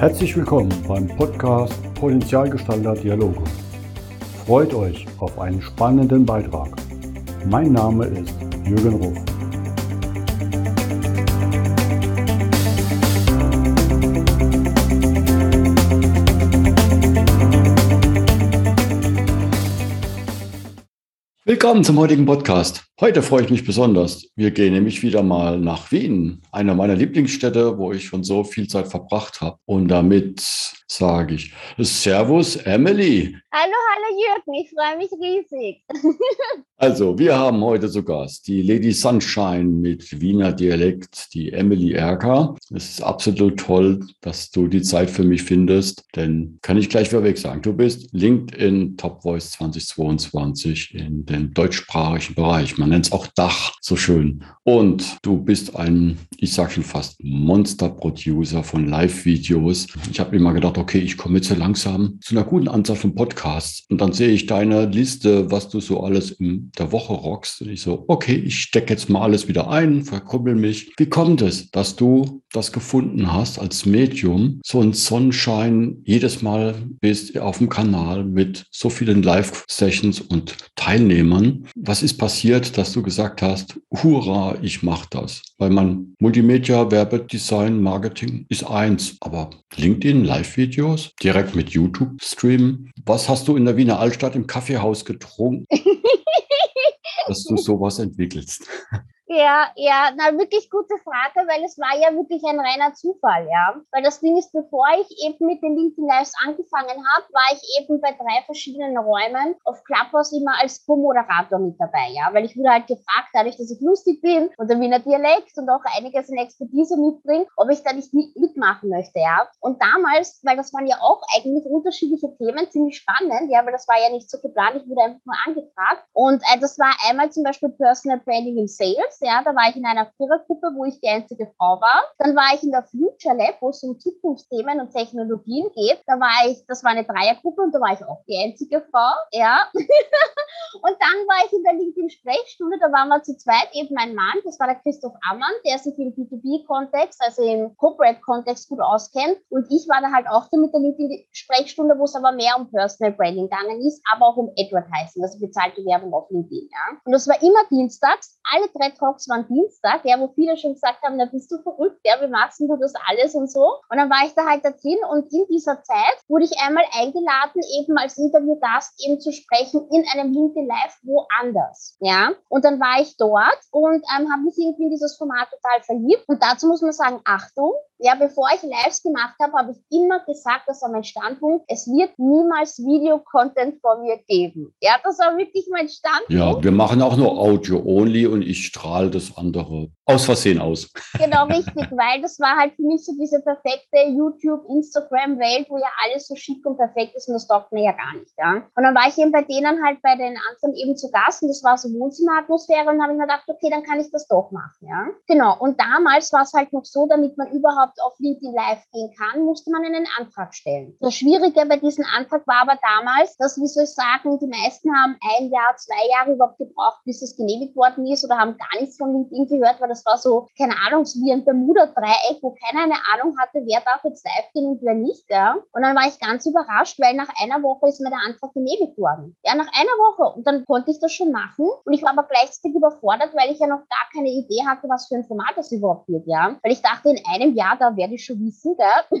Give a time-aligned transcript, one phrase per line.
[0.00, 3.44] Herzlich willkommen beim Podcast Potenzialgestalter Dialoge.
[4.46, 6.70] Freut euch auf einen spannenden Beitrag.
[7.44, 8.34] Mein Name ist
[8.64, 9.18] Jürgen Ruf.
[21.44, 22.89] Willkommen zum heutigen Podcast.
[23.00, 24.28] Heute freue ich mich besonders.
[24.36, 28.68] Wir gehen nämlich wieder mal nach Wien, einer meiner Lieblingsstädte, wo ich schon so viel
[28.68, 29.56] Zeit verbracht habe.
[29.64, 30.42] Und damit
[30.86, 33.34] sage ich Servus, Emily.
[33.52, 35.82] Hallo, hallo Jürgen, ich freue mich riesig.
[36.76, 42.56] also, wir haben heute zu Gast die Lady Sunshine mit Wiener Dialekt, die Emily Erker.
[42.74, 47.10] Es ist absolut toll, dass du die Zeit für mich findest, denn kann ich gleich
[47.10, 52.78] vorweg sagen, du bist LinkedIn Top Voice 2022 in den deutschsprachigen Bereich.
[52.78, 54.44] Man nennt es auch Dach, so schön.
[54.64, 59.86] Und du bist ein, ich sage schon fast Monster-Producer von Live-Videos.
[60.10, 63.14] Ich habe immer gedacht, okay, ich komme jetzt so langsam zu einer guten Anzahl von
[63.14, 63.84] Podcasts.
[63.88, 67.62] Und dann sehe ich deine Liste, was du so alles in der Woche rockst.
[67.62, 70.92] Und ich so, okay, ich stecke jetzt mal alles wieder ein, verkuppel mich.
[70.98, 76.74] Wie kommt es, dass du das gefunden hast als Medium, so ein Sonnenschein jedes Mal
[77.00, 81.66] bist auf dem Kanal mit so vielen Live-Sessions und Teilnehmern?
[81.76, 85.42] Was ist passiert, dass du gesagt hast, hurra, ich mache das?
[85.58, 92.90] Weil man Multimedia, Werbedesign, Marketing ist eins, aber LinkedIn, Live-Videos, direkt mit YouTube streamen.
[93.04, 95.66] Was hast du in der Wiener Altstadt im Kaffeehaus getrunken,
[97.26, 98.66] dass du sowas entwickelst?
[99.32, 103.80] Ja, ja, na wirklich gute Frage, weil es war ja wirklich ein reiner Zufall, ja.
[103.92, 107.62] Weil das Ding ist, bevor ich eben mit den LinkedIn Lives angefangen habe, war ich
[107.78, 112.28] eben bei drei verschiedenen Räumen auf Clubhouse immer als Co-Moderator mit dabei, ja.
[112.32, 115.70] Weil ich wurde halt gefragt, dadurch, dass ich lustig bin und der Wiener Dialekt und
[115.70, 119.46] auch einiges in Expertise mitbringe, ob ich da nicht mitmachen möchte, ja.
[119.60, 123.86] Und damals, weil das waren ja auch eigentlich unterschiedliche Themen, ziemlich spannend, ja, weil das
[123.86, 126.02] war ja nicht so geplant, ich wurde einfach nur angefragt.
[126.14, 129.76] Und äh, das war einmal zum Beispiel Personal Branding in Sales, ja, da war ich
[129.76, 132.04] in einer Vierergruppe, wo ich die einzige Frau war.
[132.18, 136.02] Dann war ich in der Future Lab, wo es um Zukunftsthemen und Technologien geht.
[136.06, 139.12] Da war ich, das war eine Dreiergruppe und da war ich auch die einzige Frau,
[139.32, 139.68] ja.
[139.74, 144.38] und dann war ich in der LinkedIn-Sprechstunde, da waren wir zu zweit, eben mein Mann,
[144.44, 149.38] das war der Christoph Ammann, der sich im B2B-Kontext, also im Corporate-Kontext gut auskennt.
[149.50, 152.70] Und ich war da halt auch so mit der LinkedIn-Sprechstunde, wo es aber mehr um
[152.70, 156.98] Personal Branding gegangen ist, aber auch um Advertising, also bezahlte Werbung auf LinkedIn, ja.
[157.04, 161.02] Und das war immer dienstags, alle drei Talks waren Dienstag, ja, wo viele schon gesagt
[161.02, 163.64] haben, na bist du verrückt, ja, wie machst du das alles und so.
[163.88, 167.60] Und dann war ich da halt drin und in dieser Zeit wurde ich einmal eingeladen,
[167.78, 172.30] eben als Interviewgast eben zu sprechen in einem LinkedIn Live woanders, ja.
[172.48, 176.24] Und dann war ich dort und ähm, habe mich irgendwie in dieses Format total verliebt.
[176.28, 180.20] Und dazu muss man sagen, Achtung, ja, bevor ich Lives gemacht habe, habe ich immer
[180.24, 184.74] gesagt, das war mein Standpunkt, es wird niemals Video-Content von mir geben.
[184.80, 186.30] Ja, das war wirklich mein Standpunkt.
[186.30, 190.90] Ja, wir machen auch nur Audio-only und ich strahle das andere aus Versehen aus.
[191.20, 195.90] Genau, richtig, weil das war halt für mich so diese perfekte YouTube, Instagram-Welt, wo ja
[196.04, 198.32] alles so schick und perfekt ist und das taugt mir ja gar nicht.
[198.38, 198.62] Ja.
[198.74, 201.48] Und dann war ich eben bei denen halt bei den anderen eben zu Gast und
[201.48, 204.50] das war so Wohnzimmeratmosphäre und habe ich mir gedacht, okay, dann kann ich das doch
[204.50, 204.88] machen.
[204.88, 205.08] Ja.
[205.26, 209.10] Genau, und damals war es halt noch so, damit man überhaupt auf LinkedIn Live gehen
[209.16, 210.96] kann, musste man einen Antrag stellen.
[211.00, 214.90] Das Schwierige bei diesem Antrag war aber damals, dass, wie soll ich sagen, die meisten
[214.94, 218.80] haben ein Jahr, zwei Jahre überhaupt gebraucht, bis es genehmigt worden ist oder haben gar
[218.80, 222.54] nichts von LinkedIn gehört, weil das war so, keine Ahnung, so wie ein Bermuda-Dreieck, wo
[222.54, 225.24] keiner eine Ahnung hatte, wer darf jetzt live gehen und wer nicht.
[225.30, 225.56] Ja.
[225.72, 228.98] Und dann war ich ganz überrascht, weil nach einer Woche ist mir der Antrag genehmigt
[228.98, 229.36] worden.
[229.44, 230.36] Ja, nach einer Woche.
[230.36, 231.68] Und dann konnte ich das schon machen.
[231.84, 235.08] Und ich war aber gleichzeitig überfordert, weil ich ja noch gar keine Idee hatte, was
[235.08, 236.26] für ein Format das überhaupt wird.
[236.26, 236.56] Ja.
[236.62, 239.20] Weil ich dachte, in einem Jahr, da werde ich schon wissen, gell?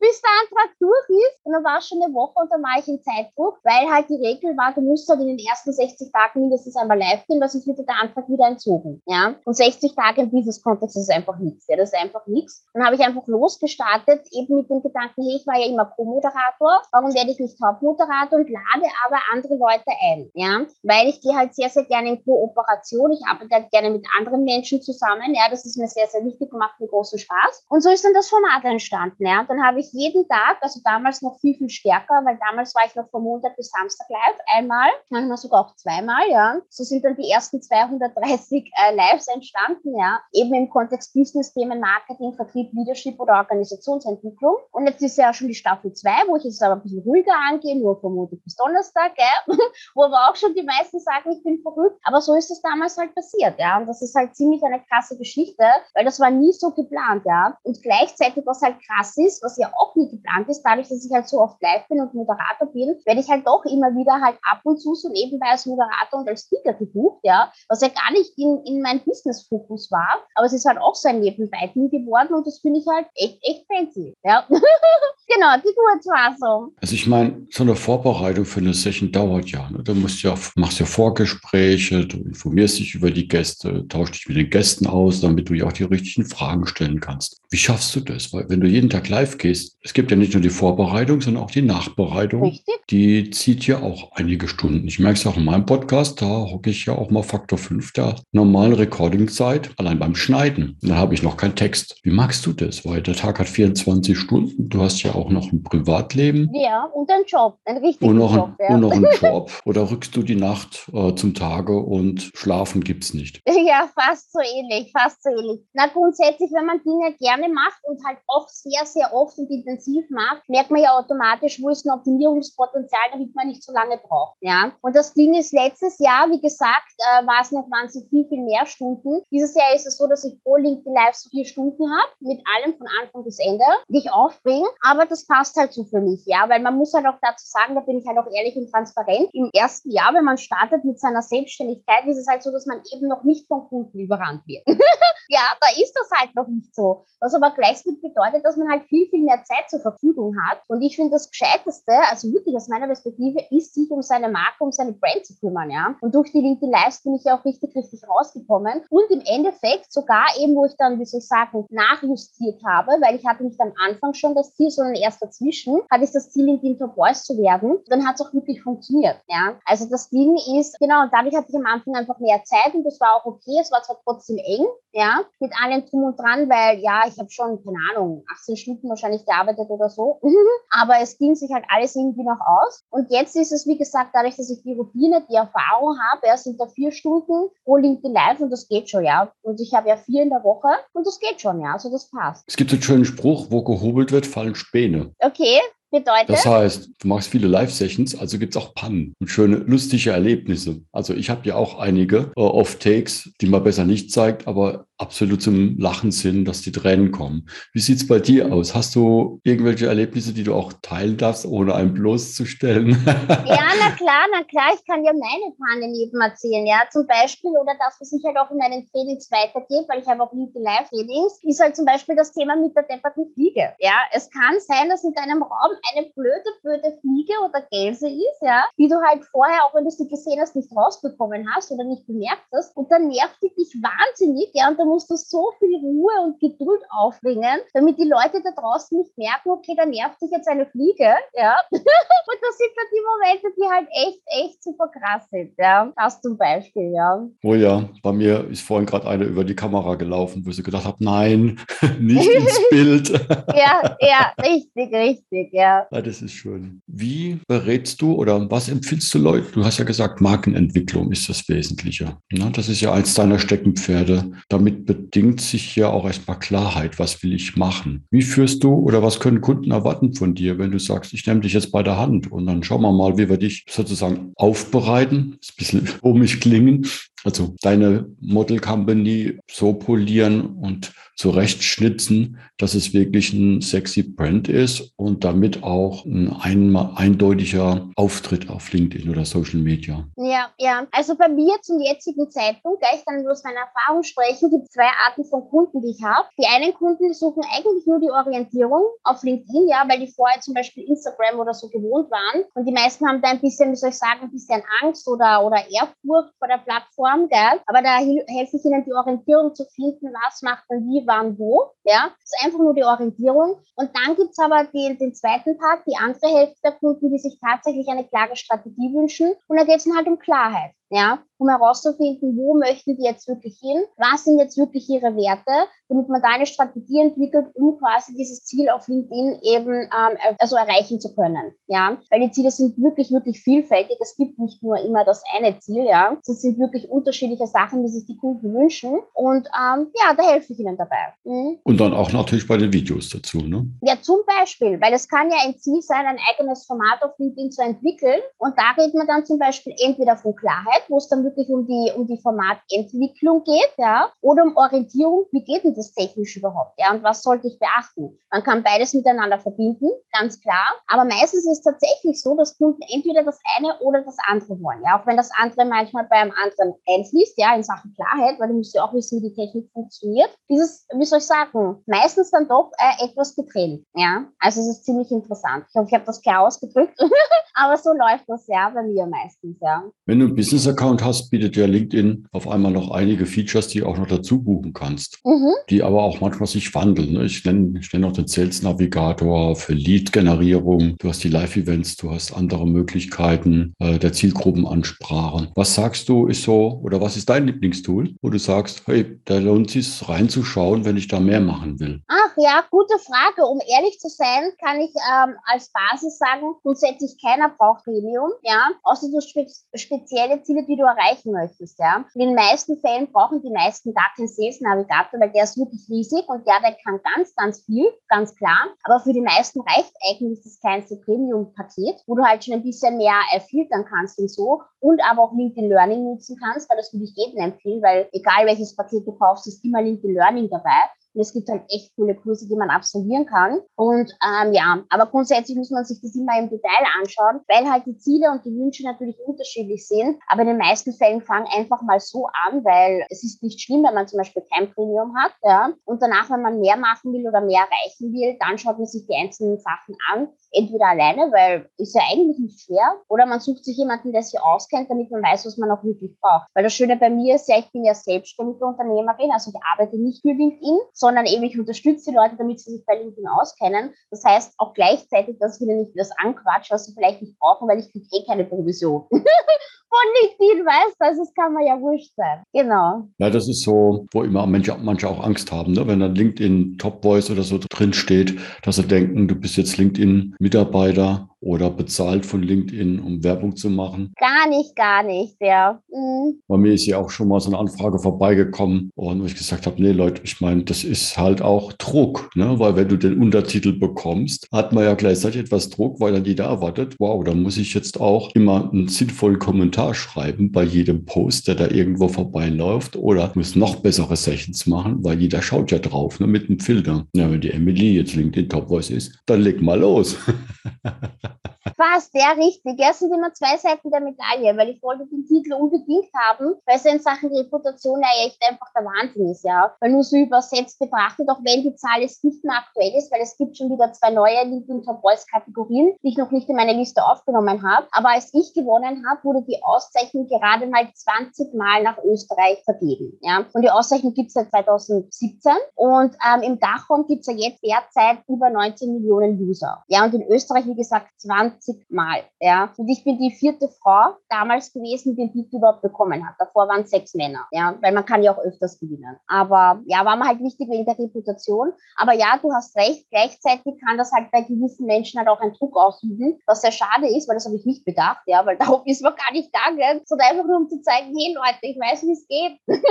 [0.00, 1.44] bis der Antrag durch ist.
[1.44, 4.08] Und dann war es schon eine Woche und dann war ich in Zeitdruck, weil halt
[4.08, 7.40] die Regel war, du musst halt in den ersten 60 Tagen mindestens einmal live gehen,
[7.40, 9.02] weil sonst wird der Antrag wieder entzogen.
[9.06, 9.34] Ja?
[9.44, 11.66] Und 60 Tage im Business-Kontext ist einfach nichts.
[11.68, 11.76] Ja?
[11.76, 12.64] Das ist einfach nichts.
[12.74, 16.82] Dann habe ich einfach losgestartet, eben mit dem Gedanken, hey, ich war ja immer Co-Moderator,
[16.90, 20.30] warum werde ich nicht Hauptmoderator und lade aber andere Leute ein?
[20.34, 20.66] Ja?
[20.82, 23.12] Weil ich gehe halt sehr, sehr gerne in Kooperation.
[23.12, 25.34] Ich arbeite halt gerne mit anderen Menschen zusammen.
[25.34, 27.66] Ja, das ist mir sehr, sehr wichtig und macht mir großen Spaß.
[27.68, 29.26] Und so ist dann das Format entstanden.
[29.26, 29.40] Ja?
[29.40, 32.84] Und dann habe ich jeden Tag, also damals noch viel, viel stärker, weil damals war
[32.86, 36.60] ich noch von Montag bis Samstag live, einmal, manchmal sogar auch zweimal, ja.
[36.68, 42.34] So sind dann die ersten 230 äh, Lives entstanden, ja, eben im Kontext Business-Themen, Marketing,
[42.34, 44.56] Vertrieb, Leadership oder Organisationsentwicklung.
[44.72, 47.34] Und jetzt ist ja schon die Staffel 2, wo ich jetzt aber ein bisschen ruhiger
[47.48, 49.56] angehe, nur von Montag bis Donnerstag, gell?
[49.94, 52.00] wo aber auch schon die meisten sagen, ich bin verrückt.
[52.04, 53.78] Aber so ist es damals halt passiert, ja.
[53.78, 55.64] Und das ist halt ziemlich eine krasse Geschichte,
[55.94, 57.56] weil das war nie so geplant, ja.
[57.62, 61.06] Und Und gleichzeitig, was halt krass ist, was ja auch nie geplant ist, dadurch, dass
[61.06, 64.20] ich halt so oft live bin und Moderator bin, werde ich halt doch immer wieder
[64.20, 67.88] halt ab und zu so nebenbei als Moderator und als Speaker gebucht, ja, was ja
[67.88, 71.88] gar nicht in, in mein Business-Fokus war, aber es ist halt auch so ein Nebenbei-Ding
[71.88, 74.46] geworden und das finde ich halt echt, echt fancy, ja.
[74.50, 76.74] genau, die Kurzfassung.
[76.76, 79.82] Also ich meine, so eine Vorbereitung für eine Session dauert ja, ne?
[79.82, 84.36] Du musst ja, machst ja Vorgespräche, du informierst dich über die Gäste, tauschst dich mit
[84.36, 87.40] den Gästen aus, damit du ja auch die richtigen Fragen stellen kannst.
[87.52, 88.32] Wie schaffst du das?
[88.32, 91.42] Weil wenn du jeden Tag live gehst, es gibt ja nicht nur die Vorbereitung, sondern
[91.42, 92.44] auch die Nachbereitung.
[92.44, 92.74] Richtig.
[92.88, 94.88] Die zieht ja auch einige Stunden.
[94.88, 97.92] Ich merke es auch in meinem Podcast, da hocke ich ja auch mal Faktor 5
[97.92, 100.78] der normalen Recordingzeit, allein beim Schneiden.
[100.80, 102.00] Dann habe ich noch keinen Text.
[102.02, 102.86] Wie magst du das?
[102.86, 104.70] Weil der Tag hat 24 Stunden.
[104.70, 106.48] Du hast ja auch noch ein Privatleben.
[106.54, 108.54] Ja, und einen Job, einen richtigen und noch Job.
[108.60, 108.74] Ein, ja.
[108.74, 109.52] Und noch einen Job.
[109.66, 113.42] Oder rückst du die Nacht äh, zum Tage und schlafen gibt es nicht?
[113.46, 115.60] Ja, fast so ähnlich, fast so ähnlich.
[115.74, 120.04] Na, grundsätzlich, wenn man Dinge gerne macht und halt auch sehr, sehr oft und intensiv
[120.10, 124.36] macht, merkt man ja automatisch, wo ist ein Optimierungspotenzial, damit man nicht so lange braucht.
[124.40, 124.72] Ja?
[124.82, 128.42] Und das Ding ist, letztes Jahr, wie gesagt, äh, war es noch wahnsinnig viel, viel
[128.42, 129.22] mehr Stunden.
[129.30, 132.40] Dieses Jahr ist es so, dass ich pro LinkedIn Live so vier Stunden habe, mit
[132.56, 134.68] allem von Anfang bis Ende, die ich aufbringe.
[134.82, 137.74] Aber das passt halt so für mich, ja, weil man muss halt auch dazu sagen,
[137.74, 139.28] da bin ich halt auch ehrlich und transparent.
[139.32, 142.82] Im ersten Jahr, wenn man startet mit seiner Selbstständigkeit, ist es halt so, dass man
[142.92, 144.66] eben noch nicht vom Kunden überrannt wird.
[145.28, 147.04] ja, da ist das halt noch nicht so.
[147.32, 150.60] Was aber gleichzeitig bedeutet, dass man halt viel, viel mehr Zeit zur Verfügung hat.
[150.68, 154.62] Und ich finde, das Gescheiteste, also wirklich aus meiner Perspektive, ist, sich um seine Marke,
[154.62, 155.94] um seine Brand zu kümmern, ja.
[156.02, 158.82] Und durch die LinkedIn Lives bin ich ja auch richtig, richtig rausgekommen.
[158.90, 163.16] Und im Endeffekt sogar eben, wo ich dann, wie soll ich sagen, nachjustiert habe, weil
[163.16, 166.44] ich hatte nicht am Anfang schon das Ziel, sondern erst dazwischen, hatte ich das Ziel,
[166.44, 167.78] LinkedIn Top Voice zu werden.
[167.86, 169.56] Dann hat es auch wirklich funktioniert, ja.
[169.64, 172.84] Also das Ding ist, genau, und dadurch hatte ich am Anfang einfach mehr Zeit und
[172.84, 173.58] das war auch okay.
[173.58, 177.30] Es war zwar trotzdem eng, ja, mit allem drum und dran, weil ja, ich habe
[177.30, 180.20] schon, keine Ahnung, 18 Stunden wahrscheinlich gearbeitet oder so.
[180.70, 182.82] Aber es ging sich halt alles irgendwie noch aus.
[182.90, 186.60] Und jetzt ist es, wie gesagt, dadurch, dass ich die Routine, die Erfahrung habe, sind
[186.60, 189.30] da vier Stunden pro LinkedIn Live und das geht schon, ja.
[189.42, 191.72] Und ich habe ja vier in der Woche und das geht schon, ja.
[191.72, 192.44] Also das passt.
[192.46, 195.12] Es gibt einen schönen Spruch, wo gehobelt wird, fallen Späne.
[195.18, 195.60] Okay,
[195.92, 196.30] Bedeutet?
[196.30, 200.80] Das heißt, du machst viele Live-Sessions, also gibt es auch Pannen und schöne, lustige Erlebnisse.
[200.90, 205.42] Also ich habe ja auch einige äh, Off-Takes, die man besser nicht zeigt, aber absolut
[205.42, 207.48] zum Lachen sind, dass die Tränen kommen.
[207.72, 208.72] Wie sieht es bei dir aus?
[208.74, 212.90] Hast du irgendwelche Erlebnisse, die du auch teilen darfst, ohne einen bloßzustellen?
[213.46, 217.50] ja, na klar, na klar, ich kann ja meine Pannen eben erzählen, ja, zum Beispiel,
[217.50, 220.62] oder das, was ich halt auch in meinen Trainings weitergebe, weil ich habe auch LinkedIn
[220.62, 224.06] Live-Trainings, ist halt zum Beispiel das Thema mit der depperten Fliege, ja.
[224.12, 228.64] Es kann sein, dass in deinem Raum eine blöde, blöde Fliege oder Gelse ist, ja,
[228.78, 232.06] die du halt vorher, auch wenn du sie gesehen hast, nicht rausbekommen hast oder nicht
[232.06, 235.74] bemerkt hast, und dann nervt die dich wahnsinnig, ja, und dann musst du so viel
[235.76, 240.30] Ruhe und Geduld aufbringen, damit die Leute da draußen nicht merken, okay, da nervt sich
[240.30, 241.56] jetzt eine Fliege, ja.
[241.70, 245.90] und das sind dann die Momente, die halt echt, echt super krass sind, ja.
[245.96, 247.26] Das zum Beispiel, ja.
[247.42, 250.84] Oh ja, bei mir ist vorhin gerade eine über die Kamera gelaufen, wo ich gedacht
[250.84, 251.58] habe, nein,
[251.98, 253.08] nicht ins Bild.
[253.08, 255.86] ja, ja, richtig, richtig, ja.
[255.90, 256.02] ja.
[256.02, 256.82] Das ist schön.
[256.86, 259.52] Wie berätst du oder was empfiehlst du Leuten?
[259.52, 262.18] Du hast ja gesagt, Markenentwicklung ist das Wesentliche.
[262.30, 264.32] Ja, das ist ja eins deiner Steckenpferde.
[264.48, 268.04] Damit bedingt sich ja auch erstmal Klarheit, was will ich machen.
[268.10, 271.40] Wie führst du oder was können Kunden erwarten von dir, wenn du sagst, ich nehme
[271.40, 275.36] dich jetzt bei der Hand und dann schauen wir mal, wie wir dich sozusagen aufbereiten,
[275.38, 276.86] das ist ein bisschen komisch klingen,
[277.24, 284.92] also deine Model Company so polieren und zurechtschnitzen, dass es wirklich ein sexy Brand ist
[284.96, 290.04] und damit auch ein eindeutiger Auftritt auf LinkedIn oder Social Media.
[290.16, 290.86] Ja, ja.
[290.90, 294.88] Also bei mir zum jetzigen Zeitpunkt, gleich dann aus meiner Erfahrung sprechen, gibt es zwei
[295.06, 296.26] Arten von Kunden, die ich habe.
[296.38, 300.54] Die einen Kunden, suchen eigentlich nur die Orientierung auf LinkedIn, ja, weil die vorher zum
[300.54, 302.44] Beispiel Instagram oder so gewohnt waren.
[302.54, 305.44] Und die meisten haben da ein bisschen, wie soll ich sagen, ein bisschen Angst oder,
[305.44, 307.60] oder Ehrfurcht vor der Plattform, gell?
[307.66, 311.70] Aber da helfe ich ihnen, die Orientierung zu finden, was macht man wie, wann, wo.
[311.84, 313.60] Ja, das ist einfach nur die Orientierung.
[313.76, 317.38] Und dann gibt's aber den, den zweiten Part, die andere Hälfte der Kunden, die sich
[317.40, 319.34] tatsächlich eine klare Strategie wünschen.
[319.48, 323.58] Und da geht's dann halt um Klarheit ja, um herauszufinden, wo möchten die jetzt wirklich
[323.60, 328.14] hin, was sind jetzt wirklich ihre Werte, damit man da eine Strategie entwickelt, um quasi
[328.14, 332.80] dieses Ziel auf LinkedIn eben ähm, also erreichen zu können, ja, weil die Ziele sind
[332.80, 336.88] wirklich, wirklich vielfältig, es gibt nicht nur immer das eine Ziel, ja, es sind wirklich
[336.88, 339.00] unterschiedliche Sachen, die sich die Kunden wünschen.
[339.14, 341.14] Und ähm, ja, da helfe ich ihnen dabei.
[341.24, 341.58] Mhm.
[341.64, 343.66] Und dann auch natürlich bei den Videos dazu, ne?
[343.82, 347.50] Ja, zum Beispiel, weil es kann ja ein Ziel sein, ein eigenes Format auf LinkedIn
[347.50, 348.20] zu entwickeln.
[348.38, 351.66] Und da redet man dann zum Beispiel entweder von Klarheit, wo es dann wirklich um
[351.66, 356.78] die, um die Formatentwicklung geht, ja, oder um Orientierung, wie geht denn das technisch überhaupt,
[356.78, 358.18] ja, und was sollte ich beachten?
[358.30, 362.80] Man kann beides miteinander verbinden, ganz klar, aber meistens ist es tatsächlich so, dass Kunden
[362.92, 366.74] entweder das eine oder das andere wollen, ja, auch wenn das andere manchmal beim anderen
[366.88, 370.30] einfließt, ja, in Sachen Klarheit, weil du musst ja auch wissen, wie die Technik funktioniert.
[370.48, 374.84] Dieses, wie soll ich sagen, meistens dann doch äh, etwas getrennt, ja, also es ist
[374.84, 375.66] ziemlich interessant.
[375.68, 376.98] Ich hoffe, ich habe das klar ausgedrückt,
[377.54, 379.84] aber so läuft das ja bei mir meistens, ja.
[380.06, 380.36] Wenn du einen
[380.72, 384.42] Business-Account hast, bietet ja LinkedIn auf einmal noch einige Features, die du auch noch dazu
[384.42, 385.52] buchen kannst, mhm.
[385.70, 387.14] die aber auch manchmal sich wandeln.
[387.14, 387.24] Ne?
[387.24, 390.96] Ich nenne, ich nenne noch den Sales Navigator für Lead-Generierung.
[390.98, 395.48] Du hast die Live-Events, du hast andere Möglichkeiten äh, der Zielgruppenansprache.
[395.54, 399.38] Was sagst du, ist so, oder was ist dein Lieblingstool, wo du sagst, hey, da
[399.38, 402.00] lohnt es sich reinzuschauen, wenn ich da mehr machen will?
[402.08, 403.46] Ach ja, gute Frage.
[403.46, 408.70] Um ehrlich zu sein, kann ich ähm, als Basis sagen, grundsätzlich keiner braucht Premium, ja,
[408.84, 412.04] außer du spe spezielle Ziele, die du erreichen möchtest, ja.
[412.14, 415.88] In den meisten Fällen brauchen die meisten gar keinen Sales Navigator, weil der ist wirklich
[415.88, 418.68] riesig und ja, der kann ganz, ganz viel, ganz klar.
[418.84, 422.96] Aber für die meisten reicht eigentlich das kleinste Premium-Paket, wo du halt schon ein bisschen
[422.98, 426.92] mehr äh, filtern kannst und so und aber auch LinkedIn Learning nutzen kannst, weil das
[426.92, 430.90] würde ich jedem empfehlen, weil egal welches Paket du kaufst, ist immer LinkedIn Learning dabei.
[431.14, 433.60] Und es gibt halt echt coole Kurse, die man absolvieren kann.
[433.76, 437.86] Und ähm, ja, aber grundsätzlich muss man sich das immer im Detail anschauen, weil halt
[437.86, 440.18] die Ziele und die Wünsche natürlich unterschiedlich sind.
[440.28, 443.84] Aber in den meisten Fällen fangen einfach mal so an, weil es ist nicht schlimm,
[443.84, 445.32] wenn man zum Beispiel kein Premium hat.
[445.42, 445.72] Ja.
[445.84, 449.06] Und danach, wenn man mehr machen will oder mehr erreichen will, dann schaut man sich
[449.06, 453.64] die einzelnen Sachen an entweder alleine, weil ist ja eigentlich nicht schwer, oder man sucht
[453.64, 456.46] sich jemanden, der sich auskennt, damit man weiß, was man auch wirklich braucht.
[456.54, 459.98] Weil das Schöne bei mir ist ja, ich bin ja selbstständige Unternehmerin, also ich arbeite
[459.98, 463.92] nicht für LinkedIn, sondern eben ich unterstütze die Leute, damit sie sich bei LinkedIn auskennen.
[464.10, 467.68] Das heißt auch gleichzeitig, dass ich ihnen nicht das anquatsche, was sie vielleicht nicht brauchen,
[467.68, 469.04] weil ich kriege eh keine Provision.
[469.10, 472.42] von LinkedIn weißt, also es kann man ja wurscht sein.
[472.52, 473.08] Genau.
[473.18, 475.86] Ja, das ist so, wo immer manche, manche auch Angst haben, ne?
[475.86, 479.76] wenn dann LinkedIn Top Voice oder so drin steht, dass sie denken, du bist jetzt
[479.76, 484.12] LinkedIn-Mitarbeiter oder bezahlt von LinkedIn, um Werbung zu machen?
[484.18, 485.80] Gar nicht, gar nicht, ja.
[485.92, 486.40] Mhm.
[486.48, 489.66] Bei mir ist ja auch schon mal so eine Anfrage vorbeigekommen und wo ich gesagt
[489.66, 492.58] habe, nee Leute, ich meine, das ist halt auch Druck, ne?
[492.58, 496.44] weil wenn du den Untertitel bekommst, hat man ja gleichzeitig etwas Druck, weil dann jeder
[496.44, 501.48] erwartet, wow, da muss ich jetzt auch immer einen sinnvollen Kommentar schreiben bei jedem Post,
[501.48, 506.20] der da irgendwo vorbeiläuft oder muss noch bessere Sessions machen, weil jeder schaut ja drauf
[506.20, 506.26] ne?
[506.26, 507.06] mit einem Filter.
[507.14, 510.16] Ja, wenn die Emily jetzt LinkedIn Top Voice ist, dann leg mal los.
[511.76, 512.78] Fast, ja, richtig.
[512.78, 516.76] Ja, sind immer zwei Seiten der Medaille, weil ich wollte den Titel unbedingt haben, weil
[516.76, 519.74] es in Sachen Reputation ja echt einfach der Wahnsinn ist, ja.
[519.80, 523.20] Weil nur so übersetzt betrachtet, auch wenn die Zahl jetzt nicht mehr aktuell ist, weil
[523.20, 526.56] es gibt schon wieder zwei neue LinkedIn Top Voice Kategorien, die ich noch nicht in
[526.56, 527.86] meine Liste aufgenommen habe.
[527.92, 533.18] Aber als ich gewonnen habe, wurde die Auszeichnung gerade mal 20 Mal nach Österreich vergeben,
[533.22, 533.46] ja.
[533.52, 537.62] Und die Auszeichnung gibt es seit 2017 und ähm, im Dachraum gibt es ja jetzt
[537.64, 539.82] derzeit über 19 Millionen User.
[539.88, 542.24] Ja, und in Österreich, wie gesagt, 20 20 Mal.
[542.40, 542.72] Ja.
[542.76, 546.34] Und ich bin die vierte Frau damals gewesen, die den Titel überhaupt bekommen hat.
[546.38, 549.16] Davor waren sechs Männer, ja, weil man kann ja auch öfters gewinnen.
[549.26, 551.72] Aber ja, war mir halt wichtig wegen der Reputation.
[551.96, 555.54] Aber ja, du hast recht, gleichzeitig kann das halt bei gewissen Menschen halt auch einen
[555.54, 558.82] Druck ausüben, was sehr schade ist, weil das habe ich nicht bedacht, ja, weil darauf
[558.86, 562.02] ist man gar nicht gegangen, sondern einfach nur um zu zeigen, hey Leute, ich weiß,
[562.02, 562.58] wie es geht.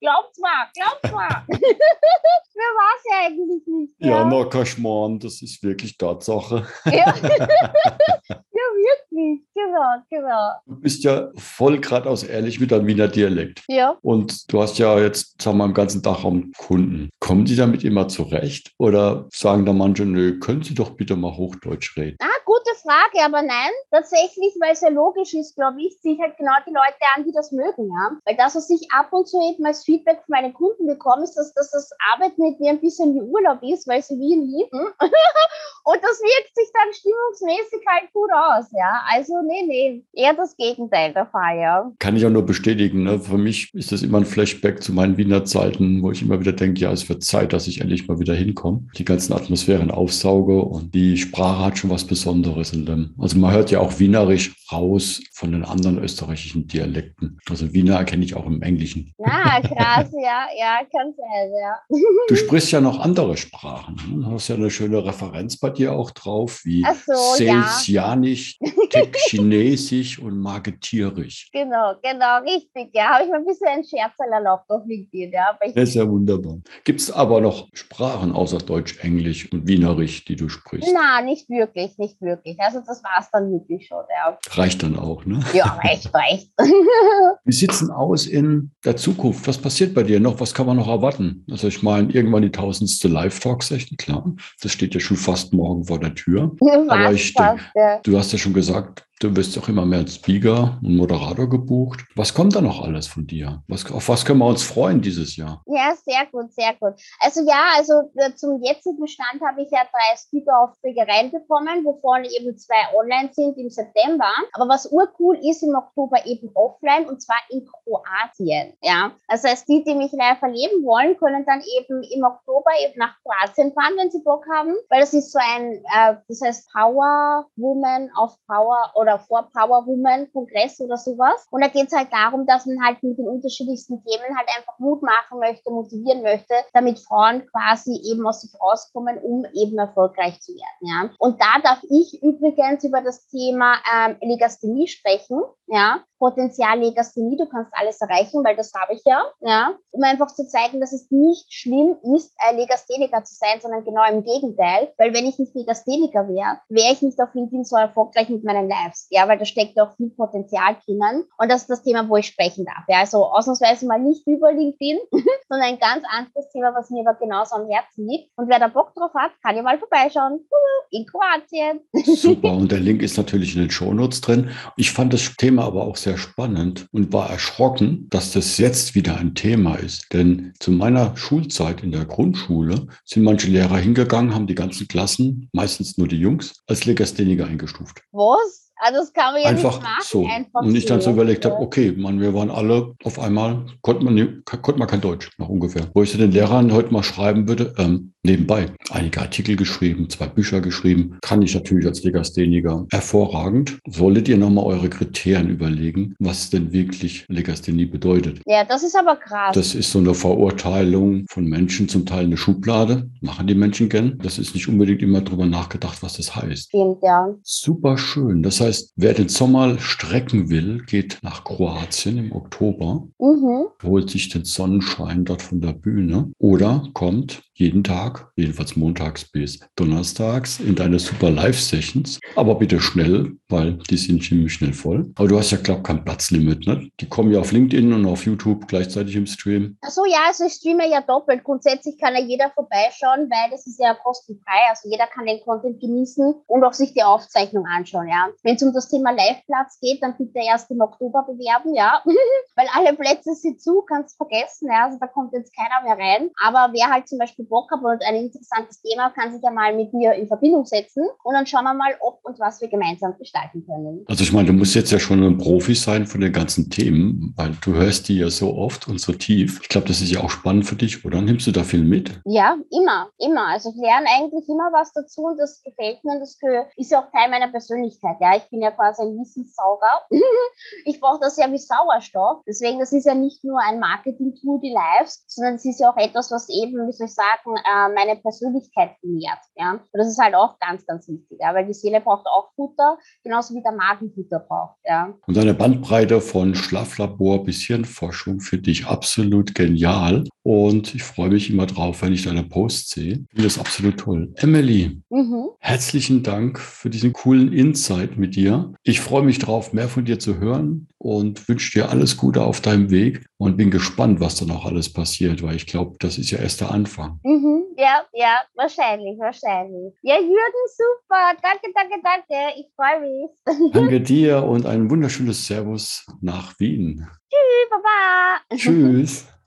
[0.00, 1.44] Glaubt's mal, glaubt's mal.
[1.48, 3.94] Mir war es ja eigentlich nicht.
[3.98, 6.66] Ja, ja na, Kaschmorn, das ist wirklich Tatsache.
[6.84, 7.14] Ja.
[8.78, 10.52] wirklich, genau, genau.
[10.66, 13.62] Du bist ja voll geradeaus ehrlich mit deinem Wiener Dialekt.
[13.68, 13.96] Ja.
[14.02, 17.10] Und du hast ja jetzt, sagen wir mal, im ganzen Dachraum Kunden.
[17.20, 18.72] Kommen die damit immer zurecht?
[18.78, 22.16] Oder sagen da manche, nö, können Sie doch bitte mal Hochdeutsch reden?
[22.20, 26.20] Ah, gute Frage, aber nein, tatsächlich, weil es ja logisch ist, glaube ich, ziehe ich
[26.20, 28.16] halt genau die Leute an, die das mögen, ja.
[28.24, 31.34] Weil das, was ich ab und zu eben als Feedback von meinen Kunden bekomme, ist,
[31.34, 34.88] dass, dass das Arbeiten mit mir ein bisschen wie Urlaub ist, weil sie Wien lieben.
[35.88, 39.00] und das wirkt sich dann stimmungsmäßig halt gut aus, ja.
[39.10, 41.90] Also, nee, nee, eher das Gegenteil der Fall, ja.
[41.98, 43.18] Kann ich auch nur bestätigen, ne?
[43.18, 46.52] Für mich ist das immer ein Flashback zu meinen Wiener Zeiten, wo ich immer wieder
[46.52, 48.86] denke, ja, es wird Zeit, dass ich endlich mal wieder hinkomme.
[48.98, 53.14] Die ganzen Atmosphären aufsauge und die Sprache hat schon was Besonderes in dem.
[53.18, 57.38] Also man hört ja auch Wienerisch raus von den anderen österreichischen Dialekten.
[57.48, 59.14] Also Wiener erkenne ich auch im Englischen.
[59.18, 61.98] Ja, krass, ja, ja, kann sein, ja.
[62.28, 63.96] Du sprichst ja noch andere Sprachen.
[64.10, 64.26] Ne?
[64.26, 68.58] Du hast ja eine schöne Referenz bei dir auch drauf, wie so, Selsjanisch,
[68.90, 71.50] tick chinesisch und marketierisch.
[71.52, 72.90] Genau, genau, richtig.
[72.94, 75.32] Ja, habe ich mir ein bisschen ein Scherz erlaubt auf LinkedIn.
[75.32, 76.58] Ja, das ist ja wunderbar.
[76.84, 80.90] Gibt es aber noch Sprachen außer Deutsch, Englisch und Wienerisch, die du sprichst?
[80.92, 82.58] Na, nicht wirklich, nicht wirklich.
[82.60, 84.04] Also das war es dann wirklich schon.
[84.10, 84.38] Ja.
[84.50, 85.40] Reicht dann auch, ne?
[85.52, 86.50] Ja, reicht, reicht.
[86.58, 89.46] Wir sitzen aus in der Zukunft.
[89.46, 90.40] Was passiert bei dir noch?
[90.40, 91.44] Was kann man noch erwarten?
[91.50, 94.34] Also ich meine, irgendwann die tausendste Live-Talk-Session, klar.
[94.62, 96.54] Das steht ja schon fast morgen vor der Tür.
[96.88, 97.62] Aber ich denke,
[98.02, 101.48] du hast ja schon gesagt, как Du wirst auch immer mehr als Speaker und Moderator
[101.48, 102.04] gebucht.
[102.14, 103.64] Was kommt da noch alles von dir?
[103.66, 105.60] Was, auf was können wir uns freuen dieses Jahr?
[105.66, 106.94] Ja, sehr gut, sehr gut.
[107.18, 112.56] Also ja, also äh, zum jetzigen Stand habe ich ja drei Speaker-Aufträge reinbekommen, wovon eben
[112.56, 114.30] zwei online sind im September.
[114.52, 118.74] Aber was urcool ist im Oktober eben offline und zwar in Kroatien.
[118.82, 122.96] Ja, das heißt, die, die mich live erleben wollen, können dann eben im Oktober eben
[122.98, 126.70] nach Kroatien fahren, wenn sie Bock haben, weil das ist so ein, äh, das heißt
[126.72, 131.46] Power Woman of Power oder oder vor Power Woman Kongress oder sowas.
[131.50, 134.78] Und da geht es halt darum, dass man halt mit den unterschiedlichsten Themen halt einfach
[134.78, 140.40] Mut machen möchte, motivieren möchte, damit Frauen quasi eben aus sich rauskommen, um eben erfolgreich
[140.40, 140.80] zu werden.
[140.80, 141.10] Ja.
[141.18, 145.42] Und da darf ich übrigens über das Thema ähm, Legasthenie sprechen.
[145.66, 150.28] Ja, Potenzial Legasthenie, du kannst alles erreichen, weil das habe ich ja, ja, um einfach
[150.28, 154.92] zu zeigen, dass es nicht schlimm ist, ein Legastheniker zu sein, sondern genau im Gegenteil,
[154.98, 158.68] weil wenn ich nicht Legastheniker wäre, wäre ich nicht auf LinkedIn so erfolgreich mit meinen
[158.68, 161.24] Lives, ja, weil da steckt auch viel Potenzial drinnen.
[161.38, 164.52] Und das ist das Thema, wo ich sprechen darf, ja, also ausnahmsweise mal nicht über
[164.52, 164.98] LinkedIn,
[165.48, 168.30] sondern ein ganz anderes Thema, was mir aber genauso am Herzen liegt.
[168.36, 170.46] Und wer da Bock drauf hat, kann ja mal vorbeischauen,
[170.90, 171.80] in Kroatien.
[172.16, 174.50] Super, und der Link ist natürlich in den Shownotes drin.
[174.76, 178.94] Ich fand das Thema aber auch sehr sehr spannend und war erschrocken, dass das jetzt
[178.94, 180.10] wieder ein Thema ist.
[180.14, 185.50] Denn zu meiner Schulzeit in der Grundschule sind manche Lehrer hingegangen, haben die ganzen Klassen,
[185.52, 188.02] meistens nur die Jungs, als Legastheniker eingestuft.
[188.12, 188.70] Was?
[188.80, 190.04] Also das kann man ja einfach nicht machen.
[190.04, 190.26] So.
[190.26, 194.04] Einfach und ich dann so überlegt habe, okay, man, wir waren alle auf einmal, konnte
[194.04, 195.88] man, konnte man kein Deutsch, noch ungefähr.
[195.94, 200.26] Wo ich zu den Lehrern heute mal schreiben würde, ähm, nebenbei einige Artikel geschrieben, zwei
[200.26, 203.78] Bücher geschrieben, kann ich natürlich als Legastheniker hervorragend.
[203.88, 208.40] Solltet ihr nochmal eure Kriterien überlegen, was denn wirklich Legasthenie bedeutet.
[208.46, 209.54] Ja, das ist aber krass.
[209.54, 214.18] Das ist so eine Verurteilung von Menschen, zum Teil eine Schublade, machen die Menschen gern.
[214.22, 216.68] Das ist nicht unbedingt immer drüber nachgedacht, was das heißt.
[216.68, 217.28] Stimmt, ja.
[217.42, 218.42] Super schön.
[218.42, 223.68] Das heißt, heißt, wer den Sommer strecken will, geht nach Kroatien im Oktober, mhm.
[223.82, 229.58] holt sich den Sonnenschein dort von der Bühne oder kommt jeden Tag, jedenfalls montags bis
[229.74, 232.20] donnerstags, in deine super Live-Sessions.
[232.36, 235.10] Aber bitte schnell, weil die sind ziemlich schnell voll.
[235.16, 236.66] Aber du hast ja, glaube ich, kein Platzlimit.
[236.66, 236.88] Ne?
[237.00, 239.76] Die kommen ja auf LinkedIn und auf YouTube gleichzeitig im Stream.
[239.80, 241.42] Achso, ja, also ich streame ja doppelt.
[241.42, 244.70] Grundsätzlich kann ja jeder vorbeischauen, weil das ist ja kostenfrei.
[244.70, 248.08] Also jeder kann den Content genießen und auch sich die Aufzeichnung anschauen.
[248.08, 248.28] Ja.
[248.44, 252.02] Wenn es um das Thema Live-Platz geht, dann bitte erst im Oktober bewerben, ja.
[252.56, 254.68] weil alle Plätze sind zu, kannst vergessen.
[254.70, 254.86] Ja.
[254.86, 256.30] Also da kommt jetzt keiner mehr rein.
[256.40, 259.74] Aber wer halt zum Beispiel Bock hat und ein interessantes Thema, kann sich ja mal
[259.74, 263.16] mit mir in Verbindung setzen und dann schauen wir mal, ob und was wir gemeinsam
[263.18, 264.04] gestalten können.
[264.06, 267.32] Also ich meine, du musst jetzt ja schon ein Profi sein von den ganzen Themen,
[267.36, 269.60] weil du hörst die ja so oft und so tief.
[269.62, 271.20] Ich glaube, das ist ja auch spannend für dich, oder?
[271.20, 272.20] Nimmst du da viel mit?
[272.24, 273.48] Ja, immer, immer.
[273.48, 276.38] Also ich lerne eigentlich immer was dazu und das gefällt mir und das
[276.76, 278.16] ist ja auch Teil meiner Persönlichkeit.
[278.20, 280.06] Ja, ich bin ja quasi ein Wissenssauger.
[280.84, 282.42] ich brauche das ja wie Sauerstoff.
[282.46, 285.96] Deswegen, das ist ja nicht nur ein Marketing-Tool, die Lives, sondern es ist ja auch
[285.96, 289.38] etwas, was eben, wie soll ich sagen, sagen, äh, meine Persönlichkeit nährt.
[289.56, 289.72] Ja?
[289.72, 291.54] Und das ist halt auch ganz, ganz wichtig, ja?
[291.54, 294.76] weil die Seele braucht auch Futter, genauso wie der Magen Futter braucht.
[294.84, 295.14] Ja?
[295.26, 300.24] Und eine Bandbreite von Schlaflabor bis Hirnforschung finde ich absolut genial.
[300.42, 303.12] Und ich freue mich immer drauf, wenn ich deine Posts sehe.
[303.12, 304.32] Ich finde das absolut toll.
[304.36, 305.50] Emily, mhm.
[305.58, 308.72] herzlichen Dank für diesen coolen Insight mit dir.
[308.82, 312.60] Ich freue mich drauf, mehr von dir zu hören und wünsche dir alles Gute auf
[312.60, 316.30] deinem Weg und bin gespannt, was da noch alles passiert, weil ich glaube, das ist
[316.30, 317.20] ja erst der Anfang.
[317.28, 317.64] Mhm.
[317.76, 319.92] Ja, ja, wahrscheinlich, wahrscheinlich.
[320.00, 321.34] Ja, Jürgen, super.
[321.42, 322.58] Danke, danke, danke.
[322.58, 323.28] Ich freue mich.
[323.74, 327.06] Danke dir und ein wunderschönes Servus nach Wien.
[327.28, 328.40] Tschüss, Baba.
[328.56, 329.26] Tschüss.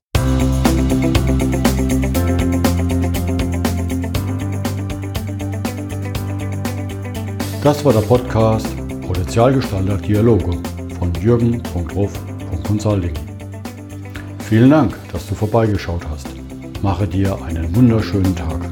[7.64, 8.68] Das war der Podcast
[9.06, 10.52] Potenzialgestalter Dialoge
[10.98, 13.14] von jürgen.ruf.consulting.
[14.50, 16.21] Vielen Dank, dass du vorbeigeschaut hast.
[16.82, 18.71] Mache dir einen wunderschönen Tag.